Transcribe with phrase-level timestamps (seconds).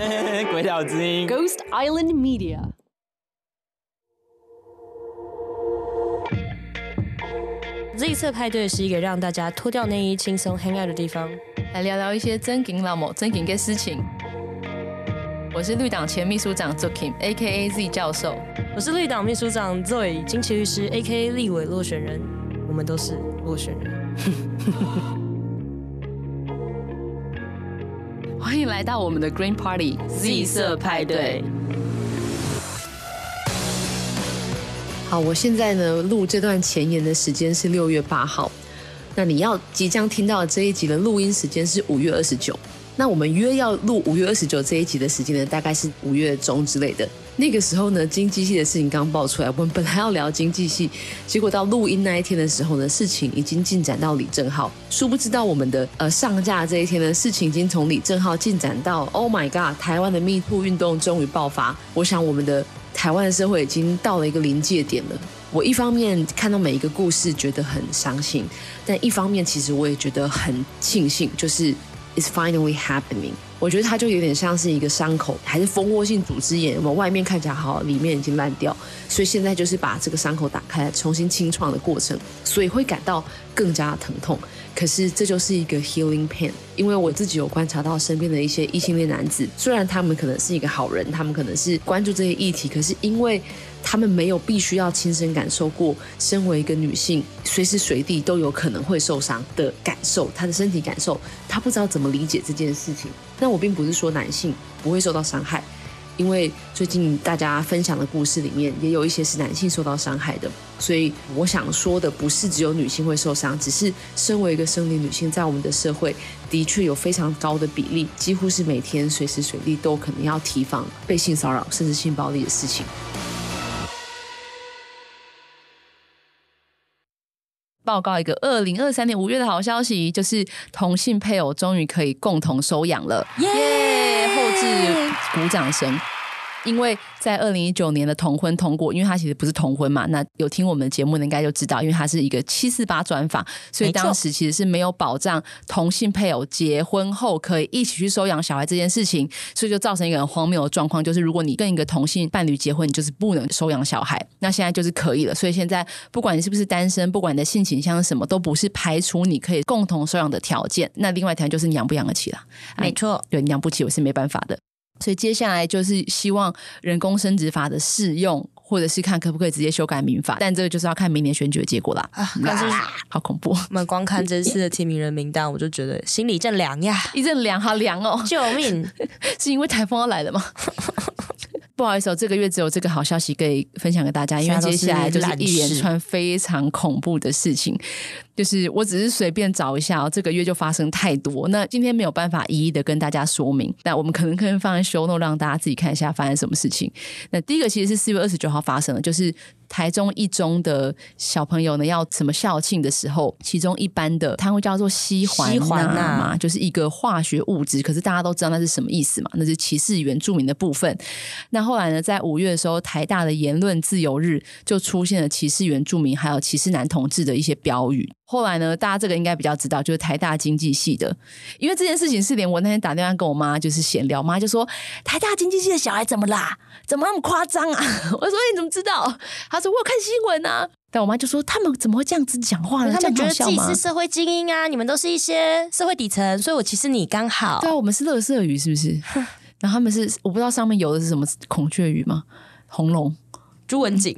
[0.50, 2.58] 鬼岛之音，Ghost Island Media。
[7.96, 11.28] Z 色派对是一个让大家脱掉内衣、轻松 hang out 的地方，
[11.74, 14.02] 来聊聊一些真金老母、真金的事情。
[15.52, 17.68] 我是绿党前秘书长 Zokim，A.K.A.
[17.68, 18.34] Z 教授。
[18.74, 21.32] 我是绿党秘书长 Zoe，金奇律师，A.K.A.
[21.32, 22.18] 立委落选人。
[22.66, 24.10] 我们都是落选人。
[28.50, 31.40] 欢迎来到我们的 Green Party Z 色派对。
[35.08, 38.50] 好，我现在呢录这段前言的时间是六月八号，
[39.14, 42.58] 那你要即将听到这一集的录音时间是五月二十九。
[42.96, 47.08] 那我们约要录五月二十九这一集的时间呢，大概是五月中之类的。
[47.36, 50.90] 那个时候呢，经济系的事情刚爆出来，我们本来要聊经济系，
[51.26, 54.70] 结果到录音那一天的时候呢，事情已经进展到李正浩。
[54.90, 61.76] 殊不知道我们的呃上架这一天呢，事情已经从李正浩进展到 Oh my God，台湾的 Me Too 运动终于爆发。
[61.94, 65.18] 我想我们的台湾的社会已经到了一个临界点了。
[65.50, 68.44] 我一方面看到每一个故事觉得很伤心，
[68.84, 71.74] 但一方面其实我也觉得很庆幸，就是。
[72.16, 73.34] It's finally happening。
[73.60, 76.76] 我觉得它就有点像是一个伤口，还是蜂窝性组织炎。
[76.78, 78.74] 我们外面看起来好，里面已经烂掉，
[79.06, 83.22] 所以现在就是把这个伤口打开，重新清创的过程，所以会感到
[83.54, 84.38] 更加疼痛。
[84.74, 93.42] 可是这就是一个 healing pain，因为我自己有观察到身边的一些异性恋男子，虽然他们可能是一个好人，他们可能是关注这些议题，可是因为
[93.82, 103.10] 他们没有必须要亲身感受过，身为一个女性，随时随地都有可能会受伤的感受，她的身体感受，她不知道怎么理解这件事情。
[103.40, 105.64] 但我并不是说男性不会受到伤害，
[106.18, 110.50] 因为最近大家分享的故事里面，也有一些是男性受到伤害的。
[110.78, 116.14] 所以我想说的不是只有女性会受伤，只是身为一个生理女性，在我们的社会
[116.50, 122.84] 的确有非常高的比例，几乎是每天随时随地都可能要提防被性骚扰甚至性暴力的事情。
[127.90, 134.28] 报告一个二零二三年五月的好消息，就是同性配偶终于可以共同收养了，耶！
[134.28, 135.92] 后置鼓掌声。
[136.64, 154.20] 因为在二零一九年的同婚通过，因为他其实不是同婚嘛，那有听我们的节目的应该就知道，因为它是一个七四八专法，所以当时其实是没有保障同性配偶结婚后可以一起去收养小孩这件事情，所以就造成一个很荒谬的状况，就是如果你跟一个同性伴侣结婚，你就是不能收养小孩。
[154.40, 160.90] 那现在就是可以了，所以现在不管你是不是单身，不管你的性倾向是什么，都不是排除你可以共同收养的条件。
[160.94, 162.38] 那另外一条件就是你养不养得起了，
[162.78, 164.58] 没错，啊，对，你养不起我是没办法的。
[165.00, 172.08] 所以接下来就是希望人工生殖法的适用，或者是看可不可以直接修改民法，但这个就是要看明年选举的结果啦。
[172.12, 172.64] 啊，但是
[173.08, 173.50] 好恐怖！
[173.50, 178.22] 我们光看这次的提名人名单，我就觉得心里一阵凉呀，一阵凉，好凉哦！
[178.26, 178.86] 救命！
[179.40, 180.44] 是因为台风要来了吗？
[181.74, 187.74] 不好意思哦，这个月只有这个好消息可以分享给大家，因为接下来就是一连串非常恐怖的事情。
[188.40, 196.90] 就是我只是随便找一下哦，这个月就发生太多，那今天没有办法一一的跟大家说明，那我们可能可以放在 show note 让大家自己看一下发生什么事情。
[197.32, 199.34] 那第一个其实是四月二十九号发生的，就是。
[199.72, 210.98] 台中一中的小朋友呢，要什么校庆的时候，其中一班的摊位叫做西环钠嘛，就是一个化学物质，可是大家都知道那是什么意思嘛，那是歧视原住民的部分。
[211.50, 218.10] 那后来呢，在五月的时候，台大的言论自由日就出现了歧视原住民还有歧视男同志的一些标语。
[218.30, 221.16] 后来呢，大家这个应该比较知道，就是台大经济系的，
[221.58, 224.64] 因为这件事情是连我那天打电话跟我妈就是闲聊，妈就说
[225.02, 226.56] 台大经济系的小孩怎么啦？
[226.86, 227.84] 怎么那么夸张啊？
[228.20, 229.18] 我说你怎么知道？
[229.50, 230.68] 她说我有看新闻啊。
[230.92, 232.92] 但我妈就说他们怎么会这样子讲话呢？
[232.92, 237.58] 他们觉得自己是社会精英啊，你们都是一些社会底层，所以我歧视你刚好。
[237.60, 239.00] 对啊，我们是乐色鱼是不是？
[239.58, 242.22] 然后他们是我不知道上面游的是什么孔雀鱼吗？
[242.68, 243.16] 红龙、
[243.66, 244.16] 朱文锦。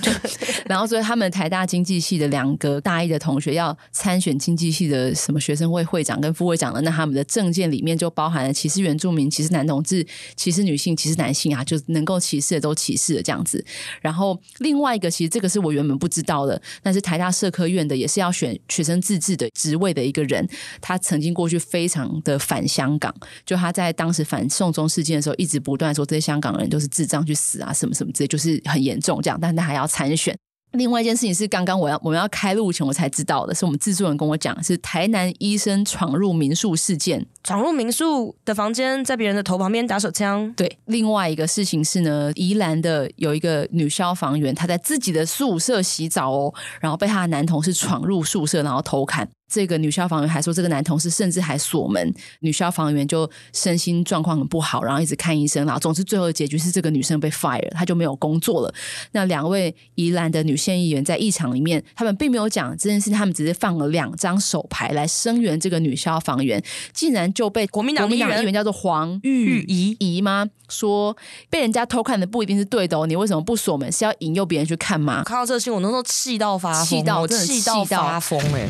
[0.66, 13.62] 然后，所以他们台大经济系的两个大一的同学要参选经济系的什么学生会会长跟副会长的，那他们的证件里面就包含了歧视原住民、歧视男同志、歧视女性、歧视男性啊，就能够歧视的都歧视了这样子。
[14.00, 20.48] 然后另外一个，其实这个是我原本不知道的，但是台大社科院的也是要选学生自治的职位的一个人，
[20.80, 29.81] 他曾经过去非常的反香港，就他在当时反送中事件的时候，一直不断说这些香港人都是智障去死啊，什么什么之类，就是很严重这样，但他还要。
[29.82, 30.34] 要参选。
[30.72, 40.50] 另外一件事情是，刚刚我要我们要开录前我才知道的，是我们制作人跟我讲，是台南医生闯入民宿事件，闯入民宿的房间，在别人的头旁边打手枪。
[40.54, 49.28] 对，另外一个事情是呢，宜兰的有一个女消防员，她在自己的宿舍洗澡哦，然后被她的男同事闯入宿舍，然后偷看。
[49.52, 58.74] 这个女消防员还说，这个男同事甚至还锁门，女消防员就身心状况很不好，然后一直看医生，然后总之最后的结局是这个女生被 fire，她就没有工作了。
[59.10, 66.62] 那两位宜兰的女县议员在议场里面，他们并没有讲这件事，他们只是放了两张手牌来声援这个女消防员，
[66.94, 70.48] 竟然就被国民党议员，叫做黄玉仪仪吗？
[70.70, 71.14] 说
[71.50, 73.92] 被人家偷看的不一定是对的哦，你为什么不锁门？
[73.92, 75.22] 是要引诱别人去看吗？
[75.24, 78.66] 看到这个新闻，我那时候气到发疯，气到气到发疯哎！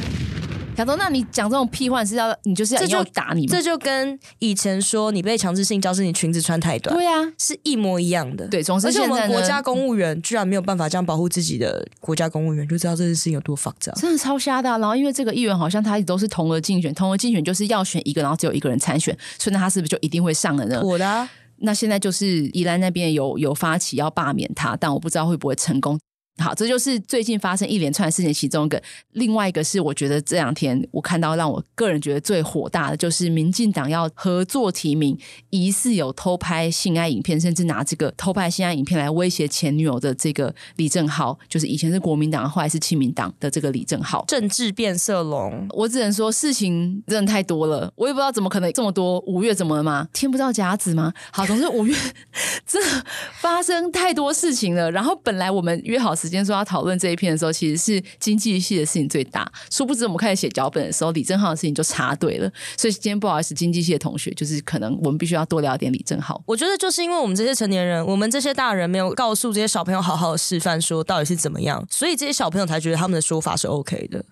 [0.74, 3.52] 想说，那你讲这种屁话是要你就是要要打你吗？
[3.52, 8.48] 这就跟以前说你被强制性交是你裙子穿太短，对啊，是一模一样的。
[8.48, 14.78] 对，总是而且我们国家公务员居然没有办法这样保护自己的国家公务员，就知道这件事情有多复杂，真的超瞎的啊。
[14.78, 20.80] 然后因为这个议员好像他一直都是同额竞选，同额竞选就是要选一个，然后只有一个人参选，所以那他是不是就一定会上了呢？
[20.82, 21.28] 我的啊。
[21.64, 25.96] 那现在就是宜兰那边有有发起要罢免他，但我不知道会不会成功。
[26.42, 28.82] 好，这就是最近发生一连串事情，其中一个。
[29.12, 35.16] 另外一个是，我觉得这两天我看到让我个人觉得最火大的，就是民进党要合作提名
[35.50, 45.66] 疑似有偷拍性爱影片，甚至拿这个偷拍性爱影片来威胁前女友的这个李正浩，就是以前是国民党，后来是亲民党的这个李正浩，政治变色龙。
[45.70, 49.20] 我只能说事情真的太多了，我也不知道怎么可能这么多。
[49.26, 50.08] 五月怎么了吗？
[50.14, 51.12] 天不知道甲子吗？
[51.30, 51.94] 好，总之五月
[52.66, 52.78] 这
[53.40, 54.90] 发生太多事情了。
[54.90, 56.12] 然后本来我们约好。
[56.22, 59.50] 时间说要讨论这一篇的时候，其实是经济系的事情最大。
[59.70, 62.50] 殊不知，我们开始写脚本的时候，李正浩的事情就插队了。
[62.76, 66.42] 所以今天不好意思，经济系的同学，就是可能我们必须要多聊点李正浩。
[66.46, 74.24] 我觉得就是因为我们这些成年人，我们这些大人没有告诉这些小朋友好好的示范，说到底是怎么样，所以这些小朋友才觉得他们的说法是 OK 的。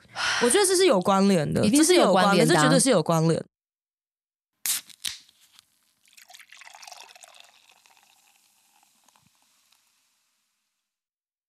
[0.43, 3.43] 我觉得这是有关联的，一定是有关联的，这绝对是有关联。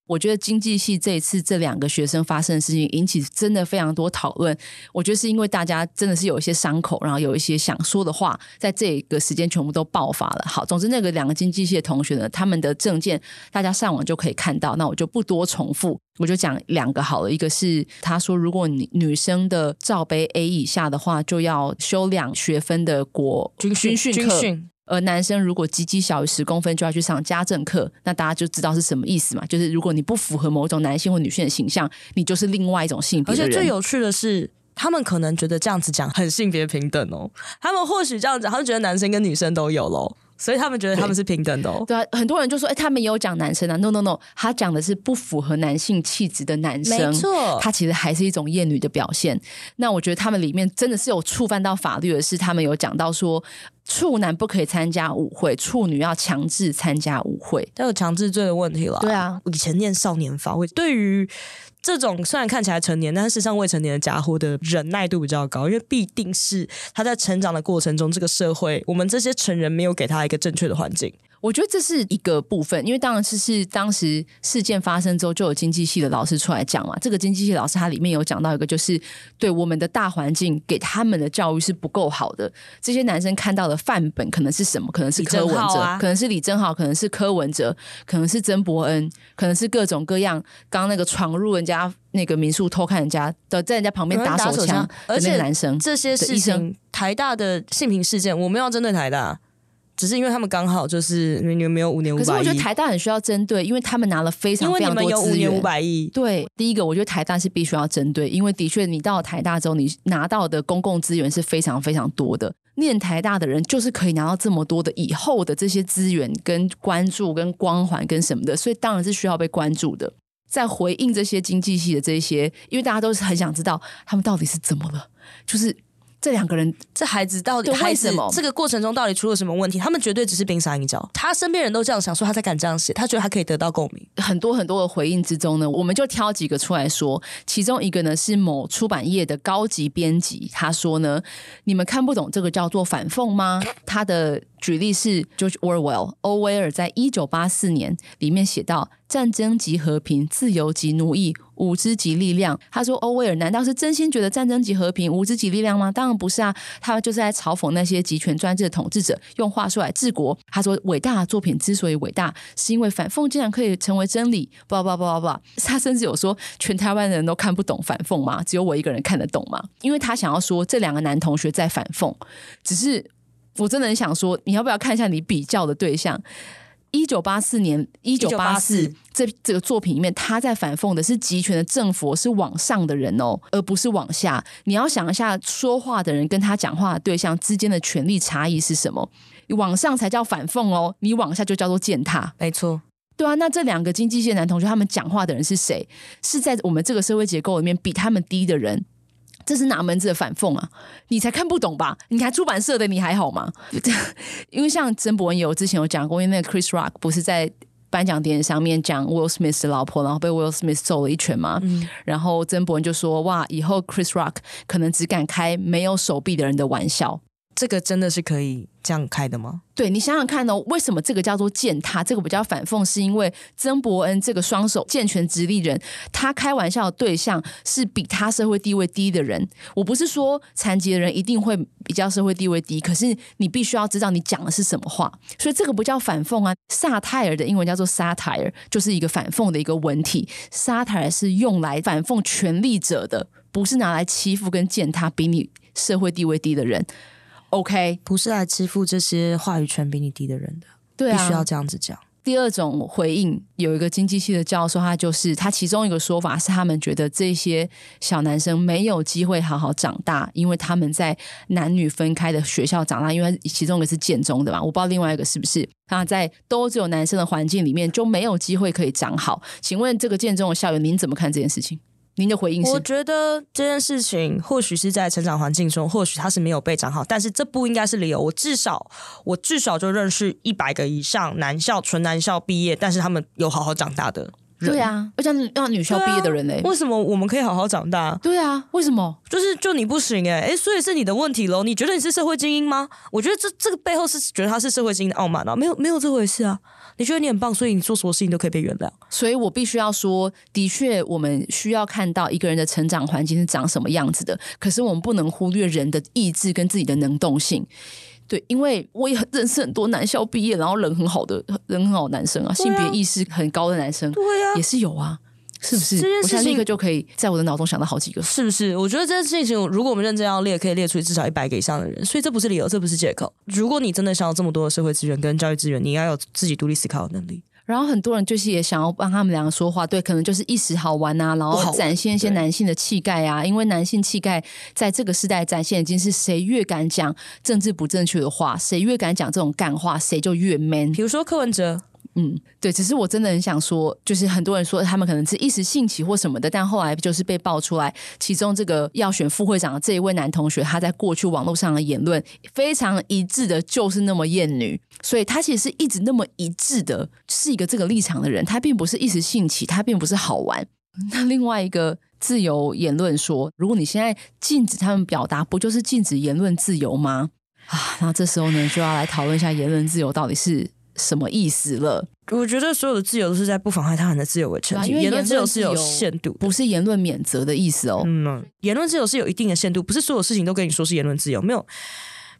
[0.06, 4.56] 我觉得经济系这一次这两个学生发生的事情引起真的非常多讨论。
[4.92, 10.44] 我觉得是因为大家真的是有一些伤口，然后有一些想说的话，在这个时间全部都爆发了。
[10.46, 13.20] 好，总之那个两个经济系的同学呢，他们的证件
[13.50, 17.30] 大家上网就可以看到，那我就不多重复，我就讲两个好了。
[17.30, 24.68] 一个是他说，如果你女生的罩杯 A 以下的话，就要修两学分的国军训军训。
[24.84, 29.46] 而男生如果鸡鸡小于十公分，就要去上家政课，那大家就知道是什么意思嘛？
[29.46, 33.32] 就是如果你不符合某种男性或女性的形象，你就是另外一种性别。
[33.32, 37.30] 而且最有趣的是，他们可能觉得这样子讲很性别平等哦。
[37.60, 40.16] 他们或许这样子，他们觉得男生跟女生都有喽。
[40.42, 41.84] 所以他们觉得他们是平等的哦。
[41.86, 43.76] 对啊，很多人就说，哎，他们也有讲男生啊。
[43.76, 46.98] No No No，他讲的是不符合男性气质的男生。
[46.98, 49.40] 没错，他其实还是一种厌女的表现。
[49.76, 53.42] 那我觉得他们里面真的是有触犯到法律的是，他们有讲到说，
[53.84, 58.98] 处男不可以参加舞会，处女要强制参加舞会，都有强制罪的问题了。
[59.00, 61.28] 对啊，以前念少年法会，对于。
[61.82, 71.12] 这种虽然看起来成年，但是事实上未成年的家伙的忍耐度比较高，因为必定是他在成长的过程中，这个社会我们这些成人没有给他一个正确的环境。
[71.42, 76.96] 我觉得这是一个部分，因为当然是是当时事件发生之后，就有经济系的老师出来讲嘛。
[77.00, 78.98] 这个经济系老师他里面有讲到一个，就是
[79.38, 82.50] 对我们的大环境给他们的教育是不够好的。
[82.80, 84.88] 这些男生看到的范本可能是什么？
[84.92, 90.40] 可能是柯文哲，啊、可能是李正浩，可能是柯文哲，可能是曾伯恩，可能是各种各样。
[90.70, 99.40] 刚刚那个闯入人家那个民宿偷看人家的，在人家旁边打手枪的那个男生，这些事情，台大的性平事件，我们要针对台大。
[99.96, 105.10] 只是因为他们刚好就是你们没有五年五百亿，可是我觉得台大很需要针对，因为他们拿了非常非常多资源。
[105.10, 106.10] 因为你们有五年五百亿。
[106.12, 112.52] 对，第一个我觉得台大是必须要针对，因为的确你到了台大之后，你拿到的公共资源是非常非常多的。
[112.76, 120.10] 念台大的人就是可以拿到这么多的以后的这些资源跟关注跟光环跟什么的，所以当然是需要被关注的。
[120.48, 125.06] 在回应这些经济系的这些，因为大家都是很想知道他们到底是怎么了，
[125.46, 125.76] 就是。
[126.22, 128.30] 这两个人，这孩子到底为什么？
[128.32, 129.76] 这个过程中到底出了什么问题？
[129.78, 131.10] 他们绝对只是冰山一角。
[131.12, 132.92] 他身边人都这样想，说他才敢这样写。
[132.92, 134.06] 他觉得他可以得到共鸣。
[134.16, 137.20] 很多很多的回应之中呢，我们就挑几个出来说。
[137.44, 141.20] 其中一个呢是某出版业的高级编辑，他说呢
[141.64, 144.40] ：“你们看不懂这个叫做反讽吗？”他的。
[144.62, 155.90] 举例是 George Orwell，欧威尔在一九八四年里面写到：“战争即和平，自由即奴役，无知即力量。”他说：“欧威尔难道是真心觉得战争即和平，无知即力量吗？
[155.90, 168.40] 当然不是啊，他就是在嘲讽那些集权专制的统治者用话术来治国。”他说：“伟大的作品之所以伟大，是因为反讽竟然可以成为真理。”不不不不不，他甚至有说：“全台湾人都看不懂反讽吗？
[168.44, 172.14] 只有我一个人看得懂吗？”因为他想要说这两个男同学在反讽，
[172.62, 173.04] 只是。
[173.58, 176.20] 我真的很想说，你要不要看一下你比较的对象？
[176.90, 184.44] 一九八四年，一九八四这这个作品里面，他在反讽的是集权的政府是往上的人哦，而不是往下。
[184.64, 189.08] 你要想一下，说话的人跟他讲话的对象之间的权力差异是什么？
[189.56, 192.34] 往上才叫反讽哦，你往下就叫做践踏。
[192.38, 192.82] 没错，
[193.16, 193.34] 对啊。
[193.36, 195.88] 那这两个经济系的男同学，他们讲话的人是谁？
[196.22, 198.84] 是在我们这个社会结构里面比他们低的人。
[199.44, 200.68] 这是哪门子的反讽啊？
[201.08, 201.96] 你才看不懂吧？
[202.08, 203.52] 你还出版社的，你还好吗？
[204.50, 207.50] 因为像曾伯文有之前有讲过，因为那个 Chris Rock 不是在
[207.90, 211.58] 颁奖典礼上面讲 Will Smith 的老婆，然后被 Will Smith 揍了一拳嘛。
[211.62, 217.20] 嗯、然后曾伯文就说：“哇，以后 Chris Rock 可能只敢开没有手臂的人的玩笑。”
[217.54, 219.62] 这个真的是可以这样开的吗？
[219.74, 222.02] 对，你想想看哦，为什么这个叫做践踏？
[222.02, 225.80] 这个比较反讽，是因为曾伯恩这个双手健全直立人，
[226.12, 229.48] 他开玩笑的对象是比他社会地位低的人。
[229.74, 236.54] 我不是说残疾的人一定会比较社会地位低，可是你必须要知道你讲的是什么话，所以这个不叫反讽啊。
[236.68, 240.28] 萨泰尔的英文叫做 satire，就是一个反讽的一个文体。
[240.50, 246.84] satire 是用来反讽权力者的，不是拿来欺负跟践踏比你社会地位低的人。
[247.52, 250.66] OK，不是来支付这些话语权比你低的人的，
[250.96, 251.98] 对啊，必须要这样子讲。
[252.24, 257.68] 第二种回应，有一个经济系的教授，他就是他其中一个说法是，他们觉得这些
[258.00, 261.14] 小男生没有机会好好长大，因为他们在
[261.48, 265.68] 男女分开的学校长大，因为其中一个是建中的嘛，我不知道另外一个是不是。
[265.90, 269.42] 那在都只有男生的环境里面，就没有机会可以长好。
[269.60, 271.78] 请问这个建中的校园，您怎么看这件事情？
[272.16, 272.70] 您的回应是？
[272.72, 278.20] 我觉得这件事情或许是在成长环境中，或许他是没有被长好，但是这不应该是理由。
[278.20, 278.90] 我至少，
[279.24, 284.30] 我至少就认识一百个以上男校纯男校毕业，但是他们有好好长大的。
[284.60, 286.54] 对啊，而且让女校毕业的人呢？
[286.62, 288.16] 为什么我们可以好好长大？
[288.22, 289.16] 对啊，为什么？
[289.28, 291.64] 就是就你不行哎哎，所以是你的问题喽？
[291.64, 292.88] 你觉得你是社会精英吗？
[293.10, 296.60] 我觉得这这个背后是觉得他是社会精英的傲慢啊，没有没有这回事啊。
[296.96, 298.90] 你觉得你很棒，所以你做什么事情都可以被原谅。
[299.08, 304.38] 所以我必须要说，的确，我们需要看到一个人的成长环境是长什么样子的。
[304.58, 307.66] 可是我们不能忽略人的意志跟自己的能动性。
[308.28, 315.18] 对，因为我也认识很多男校毕业，然后人很好的人很好的男生啊，性别意识很高的男生，对呀，也是有啊。
[315.62, 316.00] 是不是？
[316.00, 318.76] 这件事情就可以在我的脑中想到好几个，是不是？
[318.76, 323.32] 我觉得这件事情，如果我们认真要列，可以列出至少一百个以上的人，所以这不是理由，这不是借口。
[323.46, 327.42] 如果你真的想要这么多的社会资源跟教育资源，你要有自己独立思考的能力。
[327.64, 334.42] 然后很多人就是也想要帮他们两个说话，对，可能就是一时好玩啊，然后展现一些男性的气概啊，因为男性气概
[334.74, 337.14] 在这个时代展现已经是谁越敢讲
[337.44, 340.90] 政治不正确的话，谁越敢讲这种干话，谁就越 man。
[340.90, 341.80] 比如说柯文哲。
[342.14, 360.66] 嗯，对，只是我真的很想说，就是很多人说他们可能是一时兴起或什么的，但后来就是被爆出来，其中这个要选副会长的这一位男同学，他在过去网络上的言论非常一致的，就是那么厌女，所以他其实是一直那么一致的，是一个这个立场的人，他并不是一时兴起，他并不是好玩。
[361.10, 367.30] 那另外一个自由言论说，如果你现在禁止他们表达，不就是禁止言论自由吗？
[367.68, 370.70] 啊，那这时候呢，就要来讨论一下言论自由到底是。
[370.96, 372.06] 什么意思了？
[372.30, 378.02] 我觉得所有的自由都是在不妨害他人的自由为前提，因为言论自由是有限度，不是言论免责的意思哦。
[378.06, 381.66] 嗯，言论自由是有一定的限度，不是所有事情都跟你说是言论自由，没有。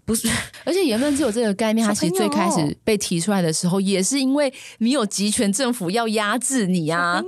[0.04, 0.28] 不是，
[0.64, 7.22] 而且言论自由这个概念，它其实最开始被提出来的时候，也是因为你有集权政府要压制你啊，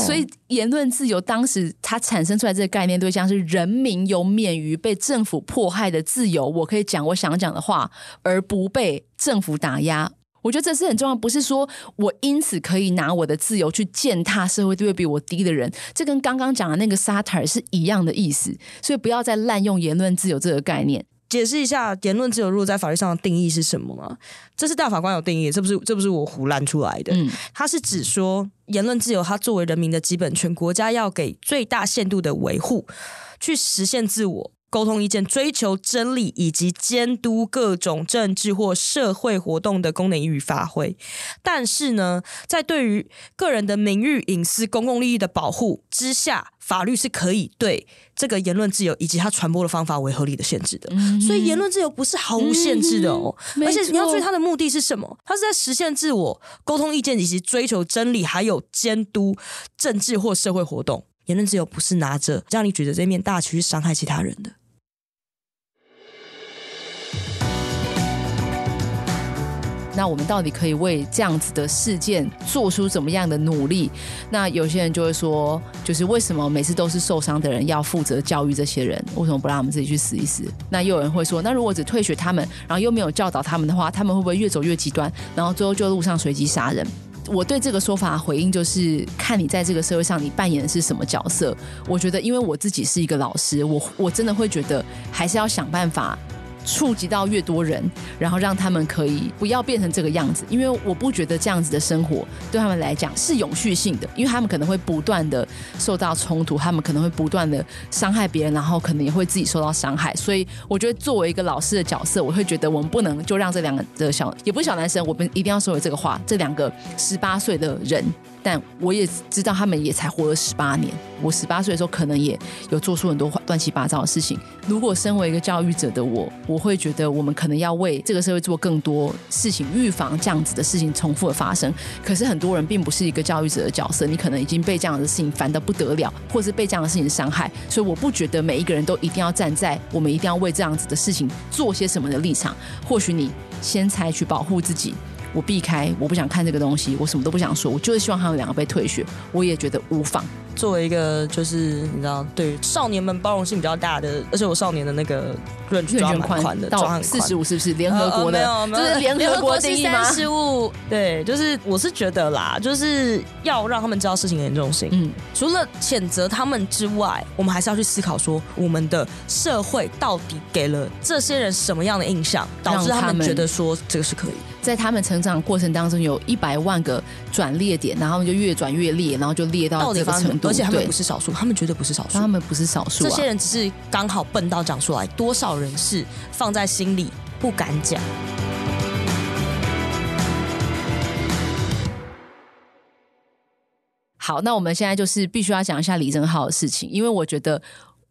[0.00, 7.88] 所以言论自由当时它产生出来这个概念对象是人民有免于被政府迫害的自由，我可以讲我想讲的话，
[8.24, 10.10] 而不被政府打压。
[10.46, 18.56] 我觉得这是很重要，不是说我因此可以拿我的自由去践踏社会地位比我低的人，这跟刚刚讲的那个 satire 是一样的意思。
[18.80, 21.04] 所以不要再滥用言论自由这个概念。
[21.28, 24.16] 解释一下言论自由如果在法律上的定义是什么吗？
[24.56, 27.12] 这是大法官有定义，这不是这不是我胡乱出来的。
[27.12, 32.86] 嗯，它是指说言论自由，它作为人民的基本权，国家要给最大限度的维护，
[33.40, 34.52] 去实现自我。
[34.68, 40.96] 沟通意见、追求真理以及监督各种政治或社会活动的功能予以发挥，
[41.42, 50.88] 但是呢，在对于个人的名誉、隐私、公共利益的保护之下，法律是可以对这个言论自由以及它传播的方法为合理的限制的。
[50.92, 53.34] 嗯、所以，言论自由不是毫无限制的哦。
[53.56, 55.16] 嗯、而且，你要注意它的目的是什么？
[55.24, 59.36] 它是在实现自我、沟通意见以及追求真理，还有监督
[59.78, 61.06] 政治或社会活动。
[61.26, 64.50] 言论自由不是拿着让你举着这面大旗去伤害其他人的。
[69.98, 73.90] 那我们到底可以为这样子的事件做出怎么样的努力？
[74.28, 79.02] 那有些人就会说，就是为什么每次都是受伤的人要负责教育这些人？
[79.14, 80.44] 为什么不让他们自己去死一死？
[80.68, 86.86] 那又有人会说，那如果只退学他们，然后又没有教导他们的话，他们会不会越走越极端，然后最后就路上随机杀人？
[87.28, 91.56] 我对这个说法回应就是，看你在这个社会上你扮演的是什么角色。
[91.88, 96.18] 我觉得，因为我自己是一个老师，我我真的会觉得，还是要想办法。
[96.66, 97.82] 触及到越多人，
[98.18, 105.46] 然后让他们可以不要变成这个样子，因为我不觉得这样子的生活对他们来讲是永续性的，因为他们可能会不断的
[105.78, 110.14] 受到冲突，他们可能会不断的伤害别人，然后可能也会自己受到伤害。
[110.16, 118.04] 所以我觉得作为一个老师的角色，我会觉得我们不能就让这两个的小也不是小男生，我们一定要说回这个话，这两个十八岁的人。
[118.46, 120.94] 但我也知道，他们也才活了十八年。
[121.20, 122.38] 我十八岁的时候，可能也
[122.70, 124.38] 有做出很多乱七八糟的事情。
[124.68, 131.74] 如果身为一个教育者的我，我会觉得我们可能要为这个社会做更多事情，预防这样子的事情重复的发生。
[132.04, 137.50] 可是很多人并不是一个教育者的角色，你可能已经被这样的事情烦得不得了，或是被这样的事情伤害。
[137.68, 142.54] 所以我不觉得每一个人都一定要站在我们一定要为这样子的事情做些什么的立场。
[142.84, 143.28] 或许你
[143.60, 144.94] 先采取保护自己。
[145.36, 150.24] 我避开，我不想看这个东西，我什么都不想说，我就是希望他们两个被退学，我也觉得无妨。
[150.56, 151.56] 作为一个就是
[151.94, 155.36] 你知道，对少年们包容性比较大的，而且我少年的那个
[155.68, 158.38] 润抓蛮宽的，到四十五是不是联合国的？
[158.38, 160.02] 呃呃、没有，没有，就是联合国定义吗？
[160.02, 164.88] 三十五对，就是我是觉得啦，就是要让他们知道事情的严重性。
[164.92, 174.32] 嗯，除了谴责他们之外，我们还是要去思考说，我们的社会到底给了这些人什么样的印象，导致他们觉得说这个是可以。
[174.62, 180.45] 在他们成长过程当中，有一百万个转裂点，然后就越转越裂，然后就裂到这个程度。
[180.46, 183.04] 而且他们不是少数，他们绝对不是少数，他们不是少数。
[183.04, 187.08] 这些人只是刚好笨到讲出来，多少人是放在心里
[187.40, 188.00] 不敢讲。
[194.16, 197.60] 好，那我们现在就是必须要讲一下李正浩的事情，因为我觉得。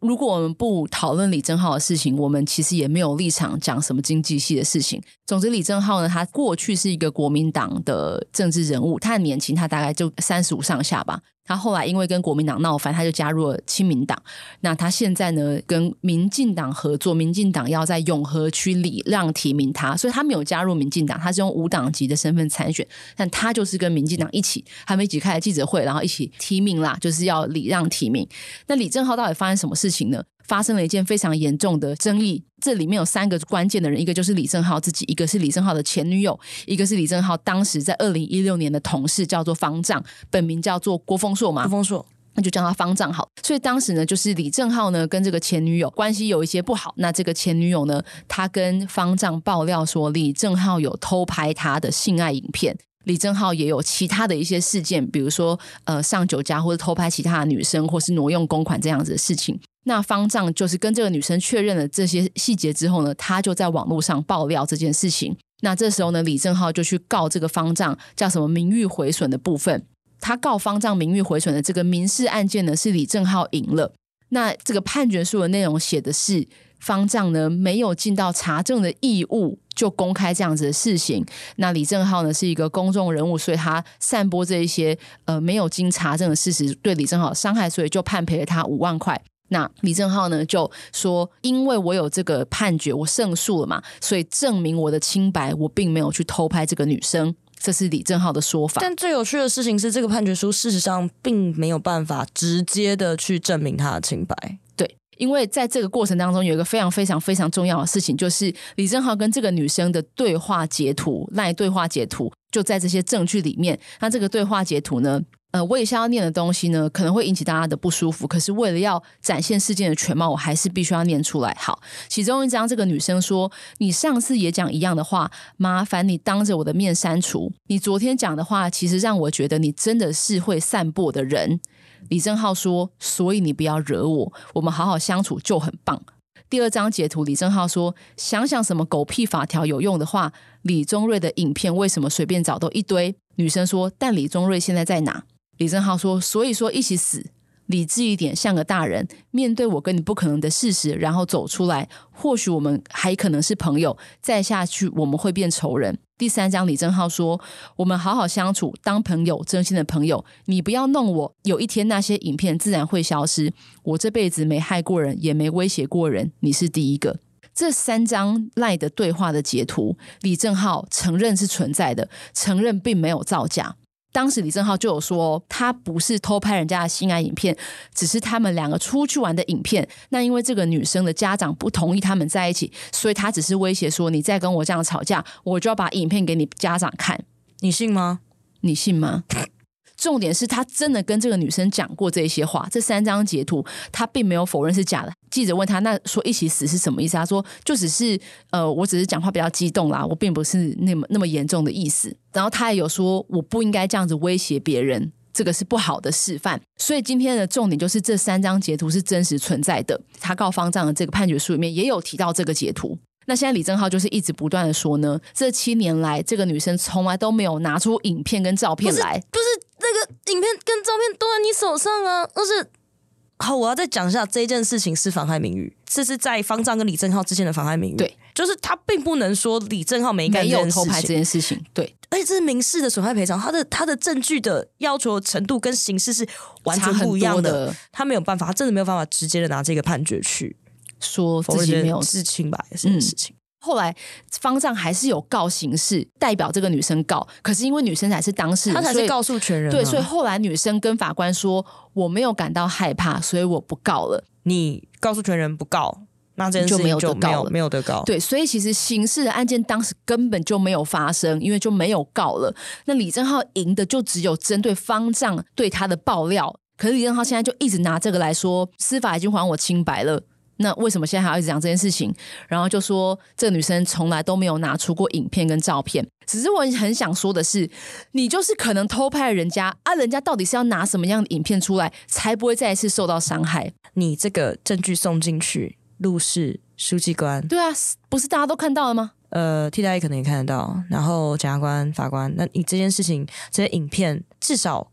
[0.01, 5.01] 如果我们不讨论李正浩的事情，我们其实也没有立场讲什么经济系的事情。
[5.25, 11.19] 总之，李正浩呢，他过去是一个国民党的政治人物，他很年轻，他大概就三十五上下吧。
[11.45, 14.21] 他后来因为跟国民党闹翻，他就加入了亲民党。
[14.61, 22.85] 那他现在呢，跟民进党合作，民进党要在永和区礼让提名他，所以他没有加入民进党，他是用无党籍的身份参选。
[23.15, 28.27] 但他就是跟民进党一起，他们一起开了记者会，然后一起提名啦，就是要礼让提名。
[28.67, 30.23] 那李正浩到底发生什么事情呢？
[30.47, 42.05] 发生了一件非常严重的争议，这里面有三个关键的人，一个就是李正浩自己，一个是李正浩的前女友，一个是李正浩当时在二零一六年的同事，叫做方丈，本名叫做郭丰硕嘛，郭丰硕，
[42.35, 43.27] 那就叫他方丈好。
[43.43, 52.77] 所以当时呢，就是李正浩呢跟这个前女友关系有一些不好，那这个前女友呢，他跟方丈爆料说李正浩有偷拍他的性爱影片。
[53.05, 59.59] 李正浩也有其他的一些事件，比如说呃上酒家或者偷拍其他的女生，或是挪用公款这样子的事情。
[59.85, 65.35] 那方丈就是跟这个女生确认了这些细节之后呢，他就在网络上爆料这件事情。
[65.61, 69.85] 那这时候呢，李正浩就去告这个方丈叫什么名誉毁损的部分。
[70.19, 73.93] 他告方丈名誉毁损的这个民事案件呢，是李正浩赢了。
[74.29, 76.47] 那这个判决书的内容写的是。
[76.81, 81.25] 方丈呢，没有尽到查证的义务，就公开这样子的事情。
[81.55, 89.19] 那李正浩呢，是一个公众人物，所以他散播这一些呃没有经查证的事实，对李正浩伤害，所以就判赔了他五万块。
[89.49, 97.35] 那李正浩呢就说，因为我有这个判决，我胜诉了嘛，所以证明我的清白，我并没有去偷拍这个女生。
[97.57, 98.79] 这是李正浩的说法。
[98.81, 104.59] 但最有趣的事情是，这个判决书事实上并没有办法直接的去证明他的清白。
[104.75, 113.79] 对因为在这个过程当中，有一个非常非常非常重要的事情，就是李正浩跟这个女生的对话截图，赖对话截图就在这些证据里面。
[113.99, 115.19] 那这个对话截图呢，
[115.55, 118.27] 呃，我以下要念的东西呢，可能会引起大家的不舒服。
[118.27, 121.55] 可是为了要展现事件的全貌，我还是必须要念出来。
[121.57, 127.53] 好，其中一张，这个女生说：“你上次也讲一样的话，麻烦你当着我的面删除。
[127.67, 131.61] 你昨天讲的话，其实让我觉得你真的是会散播的人。”
[132.09, 136.03] 李正浩说：“所以你不要惹我，我们好好相处就很棒。”
[136.49, 145.23] 第二张截图，李正浩说：“想想什么狗屁法条有用的话，李宗瑞的影片为什么随便找都一堆？”女生说：“但李宗瑞现在在哪？”
[145.57, 147.31] 李正浩说：“所以说一起死。”
[147.67, 151.89] 理智一点，像个大人，面对我跟你不可能的事实，然后走出来。
[152.11, 155.97] 或许我们还可能是朋友，再下去我们会变仇人。
[156.15, 157.41] 第三章，李正浩说
[157.77, 160.23] ：“我们好好相处，当朋友，真心的朋友。
[160.45, 163.51] 你不要弄我，有一天那些影片自然会消失。
[163.81, 167.17] 我这辈子没害过人，也没威胁过人，你是第一个。”
[167.55, 173.75] 这三张赖的对话的截图，李正浩承认是存在的，承认并没有造假。
[174.15, 177.53] 当时李正浩就有说，他不是偷拍人家的性爱影片，
[177.93, 179.85] 只是他们两个出去玩的影片。
[180.07, 187.25] 那因为这个女生的家长不同意他们在一起，所以他只是威胁说：“你再跟我这样吵架，我就要把影片给你家长看。”
[187.59, 188.21] 你信吗？
[188.61, 189.25] 你信吗？
[189.97, 195.11] 重点是他真的跟这个女生讲过这些话，这三张截图他并没有否认是假的。
[195.29, 197.17] 记者问他，那说一起死是什么意思？
[197.17, 198.19] 他说就只是
[198.51, 202.15] 呃，我只是讲话比较激动啦，我并不是那么那么严重的意思。
[202.31, 206.61] 然后他也有说，我不应该这样子威胁别人，这个是不好的示范。
[206.77, 209.99] 所以今天的重点就是这三张截图是真实存在的。
[210.19, 212.97] 他告方丈的这个判决书里面也有提到这个截图。
[213.27, 222.27] 那现在李正浩就是一直不断的说呢，这七年来这个女生从来都没有拿出影片跟照片来，不是，那个影片跟照片都在你手上啊。
[222.33, 222.69] 但是，
[223.37, 227.95] 好，我要再讲一下这一件事情是妨害名誉，这是在方丈跟李正浩之间的妨害名誉。
[227.97, 231.61] 对，就是他并不能说李正浩没干没有偷拍这件事情。
[231.73, 236.27] 对，而且这是民事的损害赔偿，他的他的证据的要求程度跟形式是
[236.63, 240.55] 完全不一样的，的他没有办法，他真的没有办法直接的拿这个判决去。
[241.01, 243.35] 说自己没有知情吧，这件事情。
[243.65, 243.95] 后来
[244.39, 249.71] 方丈还是有告刑事，代表这个女生告，可是因为女生才是当事人，她才是告诉全人。
[249.71, 256.01] 对，所以后来女生跟法官说：“我没有感到害怕，所以我不告了。”你告诉全人不告，
[256.35, 258.03] 那这件事情就没有得告了，没有得告。
[258.05, 262.53] 对，所以其实刑事的案件当时根本就没有发生，因为就没有告了。
[262.85, 270.21] 那李正浩赢的就只有针对方丈对他的爆料，可是李正浩现在就一直拿这个来说，司法已经还我清白了。
[270.57, 272.13] 那为什么现在还要一直讲这件事情？
[272.47, 276.05] 然后就说这个女生从来都没有拿出过影片跟照片。
[276.25, 277.69] 只是我很想说的是，
[278.11, 283.71] 你就是可能偷拍了人家啊，人家到底是要拿什么样的影片出来，才不会再一次受到伤害？
[283.93, 287.69] 你这个证据送进去，陆氏书记官，对啊，
[288.09, 289.11] 不是大家都看到了吗？
[289.29, 294.91] 呃，替代役可能也看得到，然后检察官、法官，那你这件事情，这些影片至少。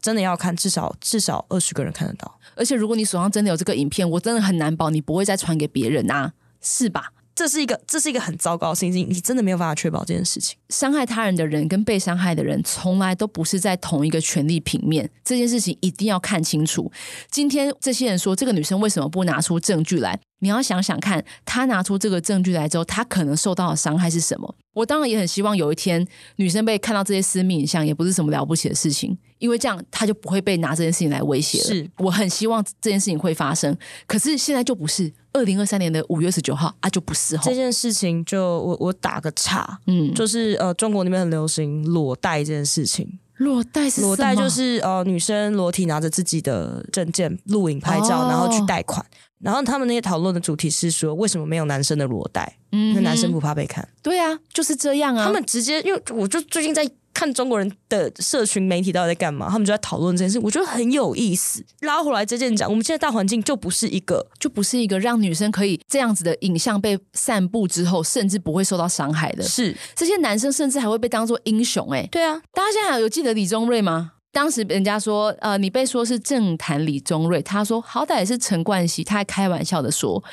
[0.00, 2.36] 真的要看，至少至少二十个人看得到。
[2.54, 7.12] 而且，如果你手上真的有这个影片，我真的很难保你不会再传给别人啊，是吧？
[7.34, 10.54] 这是一个，这是一个很糟糕的事情，你真的没有办法确保这件事情。
[10.68, 15.08] 伤害他人的人跟被伤害的人，从来都不是在同一个权力平面。
[15.24, 16.92] 这件事情一定要看清楚。
[17.30, 20.20] 今天这些人说，这个女生为什么不拿出证据来？
[20.42, 24.54] 你要想想看，他拿出这个证据来之后，他可能受到的伤害是什么？
[24.74, 26.04] 我当然也很希望有一天，
[26.36, 31.64] 女生被看到这些私密影像，也不是什么了不起的事情，因为这样她就不会被拿这件事情来威胁了。
[31.64, 33.76] 是，我很希望这件事情会发生，
[34.06, 35.12] 可是现在就不是。
[35.34, 43.18] 二零二三年的五月十九号啊，就不是这件事情就，就我我打个岔，嗯，就是呃，中国那边很流行裸贷这件事情。
[43.38, 44.08] 裸贷是什么？
[44.08, 49.02] 裸贷就是呃，女生裸体拿着自己的证件录影拍照，哦、然后去贷款。
[49.42, 52.56] 然后他们那些讨论的主题是说，为什么没有男生的裸贷？
[52.70, 53.86] 嗯，那男生不怕被看。
[54.02, 55.24] 对啊，就是这样啊。
[55.26, 56.88] 他们直接，因为我就最近在。
[57.14, 59.46] 看中国人的社群媒体到底在干嘛？
[59.50, 61.62] 他们就在讨论这件事，我觉得很有意思。
[61.80, 69.42] 拉回来这件讲，我们现在大环境就不是一个，就不是一个让女生可以这样子的影像被散布之后，甚至不会受到伤害的。
[69.42, 72.08] 是这些男生甚至还会被当做英雄哎、欸。
[72.10, 74.12] 对啊，大家现在有记得李宗瑞吗？
[74.32, 80.24] 当时人家说呃，你被说是政坛李宗瑞，他说好歹也是陈冠希，他还开玩笑的说，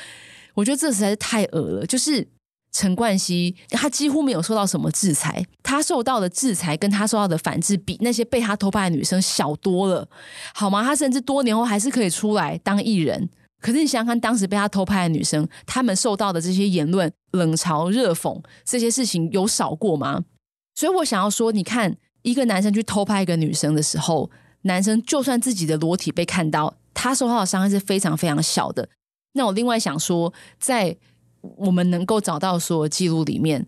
[0.55, 2.27] 我觉得这实在是太恶了，就是。
[2.71, 10.07] 陈冠希他几乎没有受到什么制裁，他受到的制裁跟他受到的反制比那些被他偷拍的女生小多了，
[10.53, 10.83] 好吗？
[10.83, 13.27] 他甚至多年后还是可以出来当艺人。
[13.59, 20.25] 可是你想想看，当时被他偷拍的女生，他们受到的这些言论、冷嘲热讽这些事情有少过吗？
[20.75, 24.29] 所以我想要说，你看一个男生去偷拍一个女生的时候，
[24.63, 28.87] 男生就算自己的裸体被看到，他受到的伤害是非常非常小的。
[29.33, 30.97] 那我另外想说，在
[31.55, 33.65] 我们能够找到所有记录里面，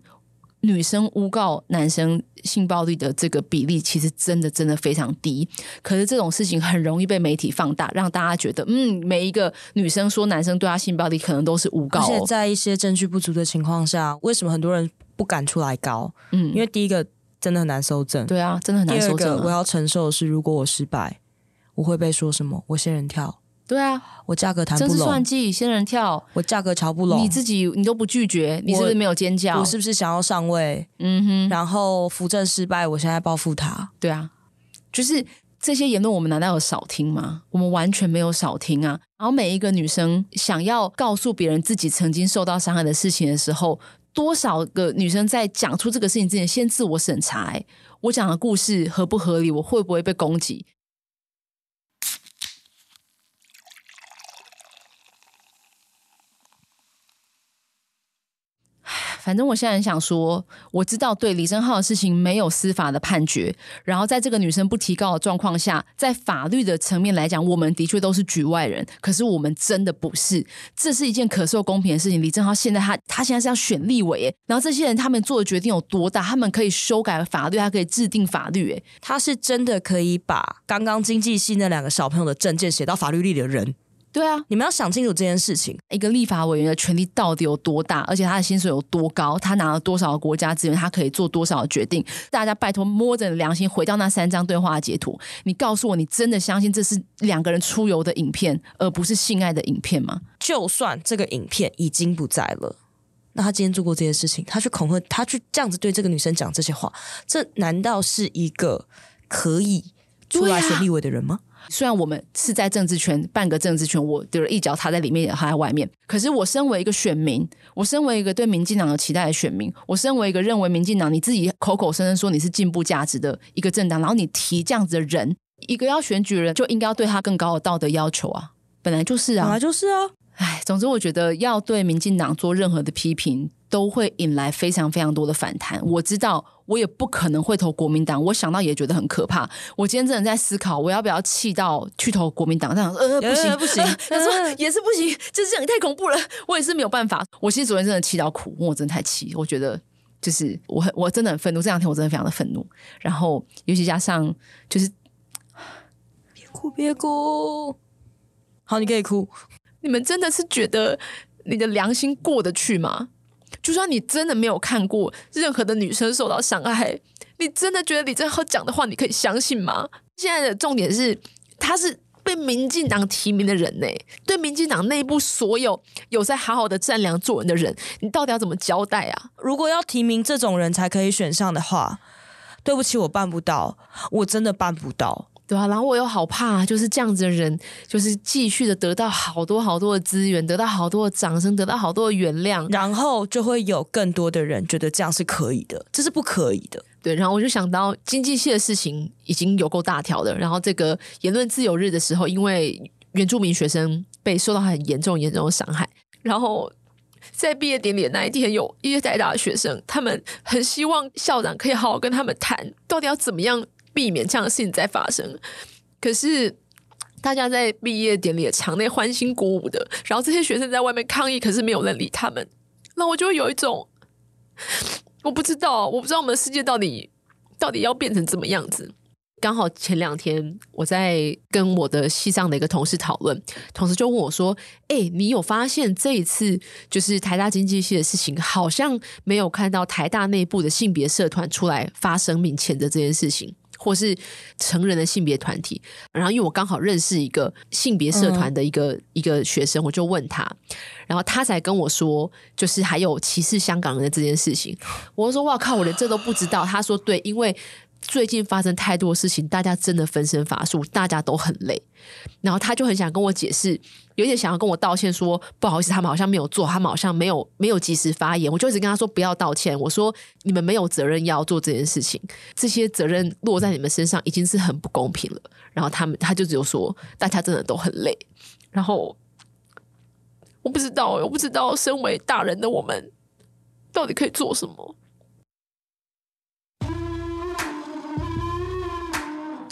[0.60, 5.48] 女生诬告男生性暴力的这个比例，其实真的真的非常低。
[5.80, 12.04] 可是这种事情很容易被媒体放大，让大家觉得，嗯，每一个女生说男生对她性暴力，可能都是诬告哦。
[12.06, 16.12] 而且在一些证据不足的情况下，为什么很多人不敢出来告？
[16.32, 17.06] 嗯，因为第一个
[17.42, 19.18] 真的很难收正，对啊，真的很难收正啊。
[19.18, 21.18] 第二个，我要承受的是，如果我失败，
[21.74, 22.62] 我会被说什么？
[22.68, 23.40] 我仙人跳。
[23.66, 29.54] 对啊，我价格谈不拢，真是算计仙人跳，我价格瞧不拢，你自己你都不拒绝，你是不是没有尖叫？
[29.54, 30.86] 我，我是不是想要上位？
[31.00, 33.90] 嗯哼，然后扶正失败，我现在报复他。
[33.98, 34.30] 对啊，
[34.92, 35.24] 就是
[35.58, 37.42] 这些言论，我们难道有少听吗？
[37.50, 39.00] 我们完全没有少听啊。
[39.18, 43.80] 然后每一个女生想要告诉别人自己曾经受到伤害的事情的时候，
[44.12, 47.58] 多少个女生在讲出这个事情之前，先自我审查：
[48.00, 49.50] 我讲的故事合不合理？
[49.50, 50.66] 我会不会被攻击？
[59.22, 63.54] 反正我现在很想说，我知道对李正浩的事情没有司法的判决，
[63.84, 68.84] 然后在这个女生不提告的状况下，在法律的层面来讲，我们的确都是局外人。
[69.00, 70.44] 可是我们真的不是，
[70.76, 72.20] 这是一件可受公平的事情。
[72.20, 76.20] 李正浩现在他他现在是要选立委，哎，然后这些人他们做的决定有多大？
[76.20, 83.74] 他们可以修改法律，他可以制定法律，哎，他是真的可以把刚刚经济系那两个小朋友的证件写到法律里的人。
[84.12, 85.78] 对啊，你们要想清楚这件事情。
[85.88, 92.04] 一个立法委员的权力到底有多大，而且他的薪水有多高，他拿了多少国家资源，他可以做多少决定？
[92.30, 100.20] 大家拜托摸着良心回到那三张对话的截图，你告诉我，你真的相信这是两个人出游的影片，而不是性爱的影片吗？
[100.38, 102.76] 就算这个影片已经不在了，
[103.32, 106.92] 那他今天做过这件事情，他去恐吓，他去这样子对这个女生讲这些话，
[107.26, 108.86] 这难道是一个
[109.26, 109.84] 可以
[110.28, 111.40] 出来选立委的人吗？
[111.68, 115.88] 虽然我们是在政治圈，半个政治圈，我就是一脚踏在里面，也踏在外面。
[116.06, 128.50] 可是我身为一个选民，我身为一个对民进党有期待的选民，我身为一个认为民进党你自己口口声声说你是进步价值的一个政党，然后你提这样子的人，一个要选举的人就应该要对他更高的道德要求啊，
[128.82, 130.10] 本来就是啊，本来就是啊。
[130.36, 135.78] 唉，总之我觉得要对民进党做任何的批评，都会引来非常非常多的反弹。
[135.84, 138.22] 我知道，我也不可能会投国民党。
[138.24, 139.48] 我想到也觉得很可怕。
[139.76, 142.74] 我今天真的在思考，我要不要气到去投国民党？
[142.74, 146.16] 这样呃不行不行， 他说也是不行，就是这样太恐怖了。
[146.46, 147.24] 我也是没有办法。
[147.40, 149.32] 我其实昨天真的气到哭，我真的太气。
[149.34, 149.80] 我觉得
[150.20, 151.60] 就是我很我真的很愤怒。
[151.60, 152.66] 这两天我真的非常的愤怒。
[153.00, 154.34] 然后尤其加上
[154.68, 154.90] 就是
[156.32, 157.76] 别 哭别哭，
[158.64, 159.28] 好，你可以哭。
[159.80, 160.98] 你们真的是觉得
[161.44, 163.08] 你的良心过得去吗？
[163.62, 166.98] 就算你真的没有看过任何的女生受到伤害，
[167.38, 169.88] 你真的觉得李正浩讲的话你可以相信吗？
[170.16, 171.18] 现在的重点是，
[171.58, 173.86] 他是被民进党提名的人呢，
[174.26, 179.30] 对民进党内部所有有在好好的善良做人的人，你到底要怎么交代啊？
[179.36, 181.98] 如果要提名这种人才可以选上的话，
[182.62, 183.76] 对不起，我办不到，
[184.10, 185.31] 我真的办不到。
[185.46, 196.82] 对啊，然后我又好怕，就是这样子的人，就是继续的得到好多好多的资源，得到好多的掌声，得到好多的原谅，然后就会有更多的人觉得这样是可以的，这是不可以的。
[197.02, 202.80] 对，然后我就想到经济系的事情已经有够大条的，然后这个言论自由日的时候，因为
[203.12, 205.86] 原住民学生被受到很严重严重的伤害，
[206.22, 206.72] 然后
[207.32, 213.66] 在毕业典礼的那一天，有一些在大的学生，他们很希望校长可以好好跟他们谈，到底要怎么样。
[213.92, 215.38] 避免这样的事情再发生，
[216.00, 216.56] 可是
[217.20, 222.48] 大家在毕业典礼的场内欢欣鼓舞的，然后这些学生在外面抗议，可是没有人理他们。
[222.96, 223.88] 那我就会有一种，
[225.22, 227.10] 我不知道，我不知道我们的世界到底
[227.58, 228.92] 到底要变成怎么样子。
[229.40, 233.42] 刚好前两天我在跟我的系上的一个同事讨论，
[233.74, 244.16] 同事就问我说：“哎，你有发现这一次就是台大经济系的事情，好像没有看到台大内部的性别社团出来发声明谴责这件事情。”或是
[244.58, 250.48] 成人的性别团体，然后因为我刚好认识一个性别社团的一个、嗯、一个学生，我就问他，
[251.06, 254.76] 然后他才跟我说，就是还有歧视香港人的这件事情。
[255.16, 256.64] 我说哇靠，我连这都不知道。
[256.64, 257.56] 他说对，因为。
[258.02, 261.80] 最近发生太多事情，大家真的分身乏术，大家都很累。
[262.40, 263.80] 然后他就很想跟我解释，
[264.16, 268.50] 有点想要跟我道歉说，不好意思，他们好像没有做，他们好像没有没有及时发言。
[268.50, 272.20] 我就一直跟他说不要道歉，我说你们没有责任要做这件事情，
[272.54, 275.40] 这些责任落在你们身上已经是很不公平了。
[275.72, 278.16] 然后他们他就只有说，大家真的都很累。
[278.70, 279.16] 然后
[280.62, 283.10] 我不知道，我不知道身为大人的我们
[283.92, 284.96] 到底可以做什么。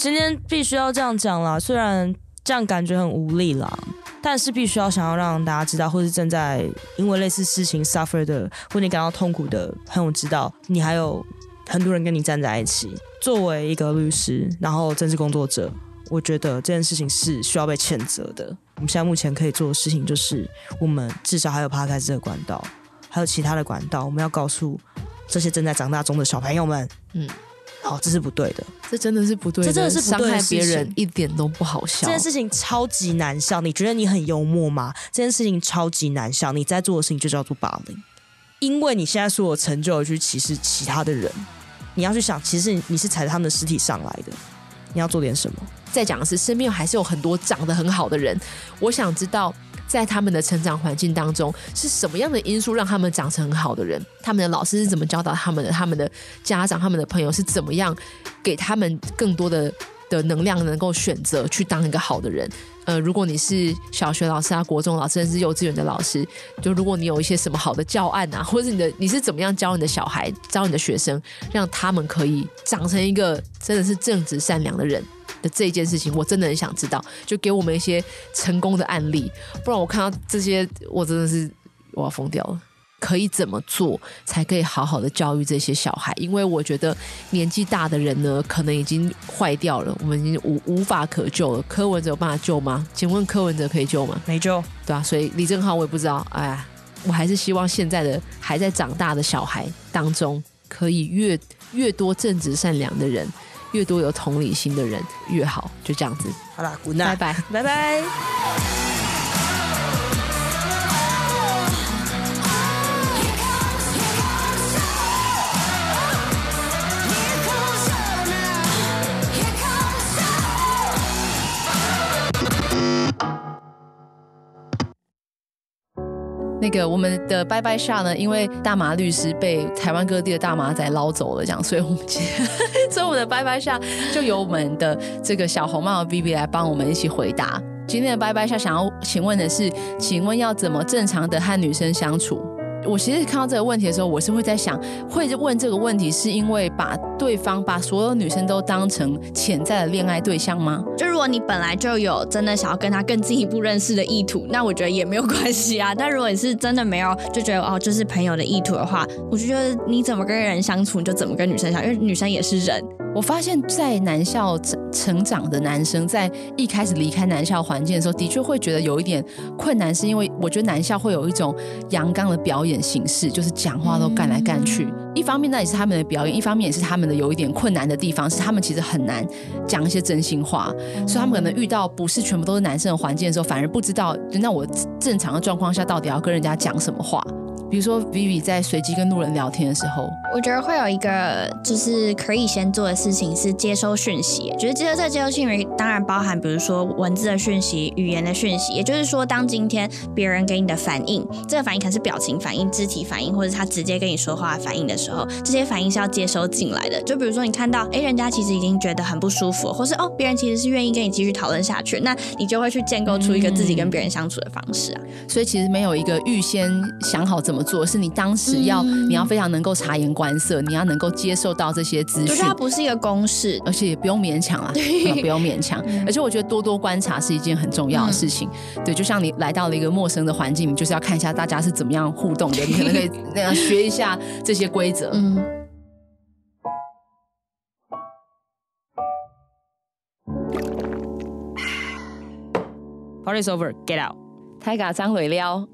[0.01, 2.11] 今天必须要这样讲啦，虽然
[2.43, 3.71] 这样感觉很无力啦，
[4.23, 11.23] 但是必须要想要让大家知道，或是正在因为类似事情 suffer 的，或你感到痛苦的朋友知道，你还有
[11.69, 12.91] 很多人跟你站在一起。
[13.21, 15.71] 作为一个律师，然后政治工作者，
[16.09, 18.57] 我觉得这件事情是需要被谴责的。
[18.77, 20.49] 我们现在目前可以做的事情，就是
[20.81, 22.65] 我们至少还有 Podcast 这个管道，
[23.11, 24.81] 还有其他的管道，我们要告诉
[25.29, 27.29] 这些正在长大中的小朋友们，嗯。
[27.83, 32.07] 好，这是不对的，这真的是不对的，这真的是伤害别人，一点都不好笑。
[32.07, 34.93] 这件事情超级难笑，你觉得你很幽默吗？
[35.11, 37.97] 这件事情超级难笑，你在做的事情就叫做霸凌，
[38.59, 41.33] 因为你现在所有成就去歧视其他的人，
[41.95, 44.33] 你要去想，其实你是踩着他们的尸体上来的，
[44.93, 45.57] 你要做点什么？
[45.91, 48.39] 再讲的是，身边还是有很多长得很好的人，
[48.79, 49.55] 我想知道。
[49.91, 54.01] 在他们的成长环境当中，是什么样的因素让他们长成很好的人？
[54.23, 55.73] 他们的老师是怎么教导他们的？
[55.73, 56.09] 他们的
[56.45, 57.95] 家长、他们的朋友是怎么样
[58.41, 59.73] 给他们更多的
[60.09, 62.49] 的能量，能够选择去当一个好的人？
[62.85, 66.25] 呃，如果你是小学老师啊、国中老师，甚至是幼稚园的老师，
[66.63, 71.21] 就如果你有一些什么好的教案啊，或者是你的你是怎么样教你的小孩、教你的学生，
[71.53, 75.05] 让他们可以长成一个真的是正直善良的人
[75.43, 78.03] 的这一件事情，我真的很想知道，就给我们一些
[78.35, 79.31] 成功的案例，
[79.65, 81.51] 不然我看到这些，我真的是
[81.93, 82.61] 我要疯掉了。
[82.99, 86.13] 可以怎么做才可以好好的教育这些小孩？
[86.19, 86.95] 因为我觉得
[87.31, 91.63] 年纪大的人呢，可能已经坏掉了，我们已经无无法可救了。
[91.67, 92.87] 柯文哲有办法救吗？
[92.93, 94.21] 请问柯文哲可以救吗？
[94.27, 96.27] 没救，对啊，所以李正浩我也不知道。
[96.31, 96.67] 哎呀，
[97.07, 101.41] 我还是希望现在的还在长大的小孩当中，可以越
[101.73, 103.27] 越多正直善良的人，
[103.73, 105.71] 越多有同理心的人越好。
[105.85, 108.80] 就这样子，好啦，Good night，拜拜，拜拜。
[126.61, 132.47] 那个我们的拜拜下呢，因为大麻律师被台湾各地的大麻仔捞走了，这样，所以我们今天，
[132.91, 133.81] 所以我们的拜拜下
[134.13, 138.59] 就由我们的这个小红帽 Vivi 来帮我们一起回答今天的拜拜下。
[138.59, 142.41] 想要请问的是，请问要怎么正常的和女生相处？
[142.87, 150.83] 我其实看到这个问题的时候，我是会在想，会问这个问题是因为把对方把所有女生都当成潜在的恋爱对象吗？
[150.97, 155.95] 就如果你本来就有真的想要跟他更进一步认识的意图，那我觉得也没有关系啊。
[155.97, 162.83] 但如果你是真的没有，就觉得哦，就是朋友的意图的话，我就觉得你怎么跟人相处，你就怎么跟女生相处，因为女生也是人。
[163.13, 169.25] 我发现，在男校成成长的男生，在一开始离开男校环境的时候，的确会觉得有一点
[169.59, 171.55] 困难，是因为我觉得男校会有一种
[171.91, 174.93] 阳刚的表演形式，就是讲话都干来干去。
[175.13, 179.27] 一方面那也是他们的表演，一方面也是他们的有一点困难的地方，是他们其实很难
[179.67, 180.73] 讲一些真心话，
[181.07, 184.65] 所以他们可能遇到不是全部都是男生的环境的时候，反而不知道，那我
[185.01, 187.21] 正常的状况下到底要跟人家讲什么话。
[187.71, 194.53] 比如说，Vivi 在随机跟路人聊天的时候，我觉得会有一个就是可以先做的事情是接收讯息。
[194.59, 198.73] 就是接收这接收讯息，当然包含比如说文字的讯息、语言的讯息。
[198.75, 207.01] 也就是说，当今天别人给你的反应，这个反应可能是表情反应、肢体反应，或者是他直接跟你说话反应的时候，这些反应是要接收进来的。
[207.03, 215.01] 就比如说，你看到哎，人家其实已经觉得很不舒服，或是哦，别人其实是愿意跟你继续讨论下去，那你就会去建构出一个自己跟别人相处的方式啊。
[215.29, 216.69] 所以其实没有一个预先
[217.03, 217.60] 想好怎么。
[217.63, 222.37] 做是你当时要，嗯、你要非常能够察言观色，你要能够接受到这些资讯。
[222.37, 224.73] 它不是一个公式，而且也不用勉强 啊，
[225.21, 225.83] 不用勉强。
[226.07, 228.49] 而且我觉得多多观察是一件很重要的事情。
[228.77, 235.11] 嗯、对，就像你来到了一个陌生的环境，你就是要看一下大家是怎么样互动的，你可能可以 那样学一下这些规则。
[235.15, 235.43] 嗯。
[243.23, 244.17] Party's over, get out。
[244.61, 245.69] 太嘎张磊撩。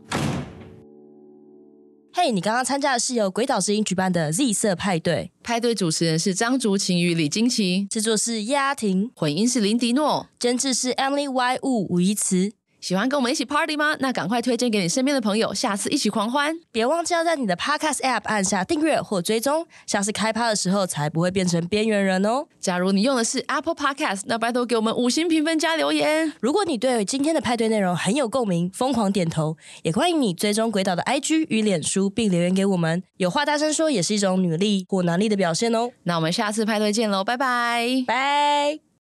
[2.18, 12.52] 嘿，hey, 你刚刚参加的是由鬼岛之音举办的 Z 色派对，派对主持人是张竹晴与李金奇，制作是叶阿婷，混音是林迪诺，监制是 Emily Y 五吴怡慈。
[12.86, 13.96] 喜欢跟我们一起 party 吗？
[13.98, 16.56] 那赶快推荐给你身边的朋友，下次一起狂欢！
[16.70, 22.46] 别忘记要在你的 podcast app 按下订阅或追踪，下次开趴的时候才不会变成边缘人哦。
[22.60, 26.32] 假如你用的是 Apple Podcast，那拜托给我们五星评分加留言。
[26.38, 33.02] 如果你对今天的派对内容很有共鸣，疯狂点头，也欢迎你追踪鬼岛的 IG 与脸书，并留言给我们。
[33.16, 35.90] 有话大声说也是一种女力或男力的表现哦。
[36.04, 38.85] 那我们下次派对见喽，拜拜，拜。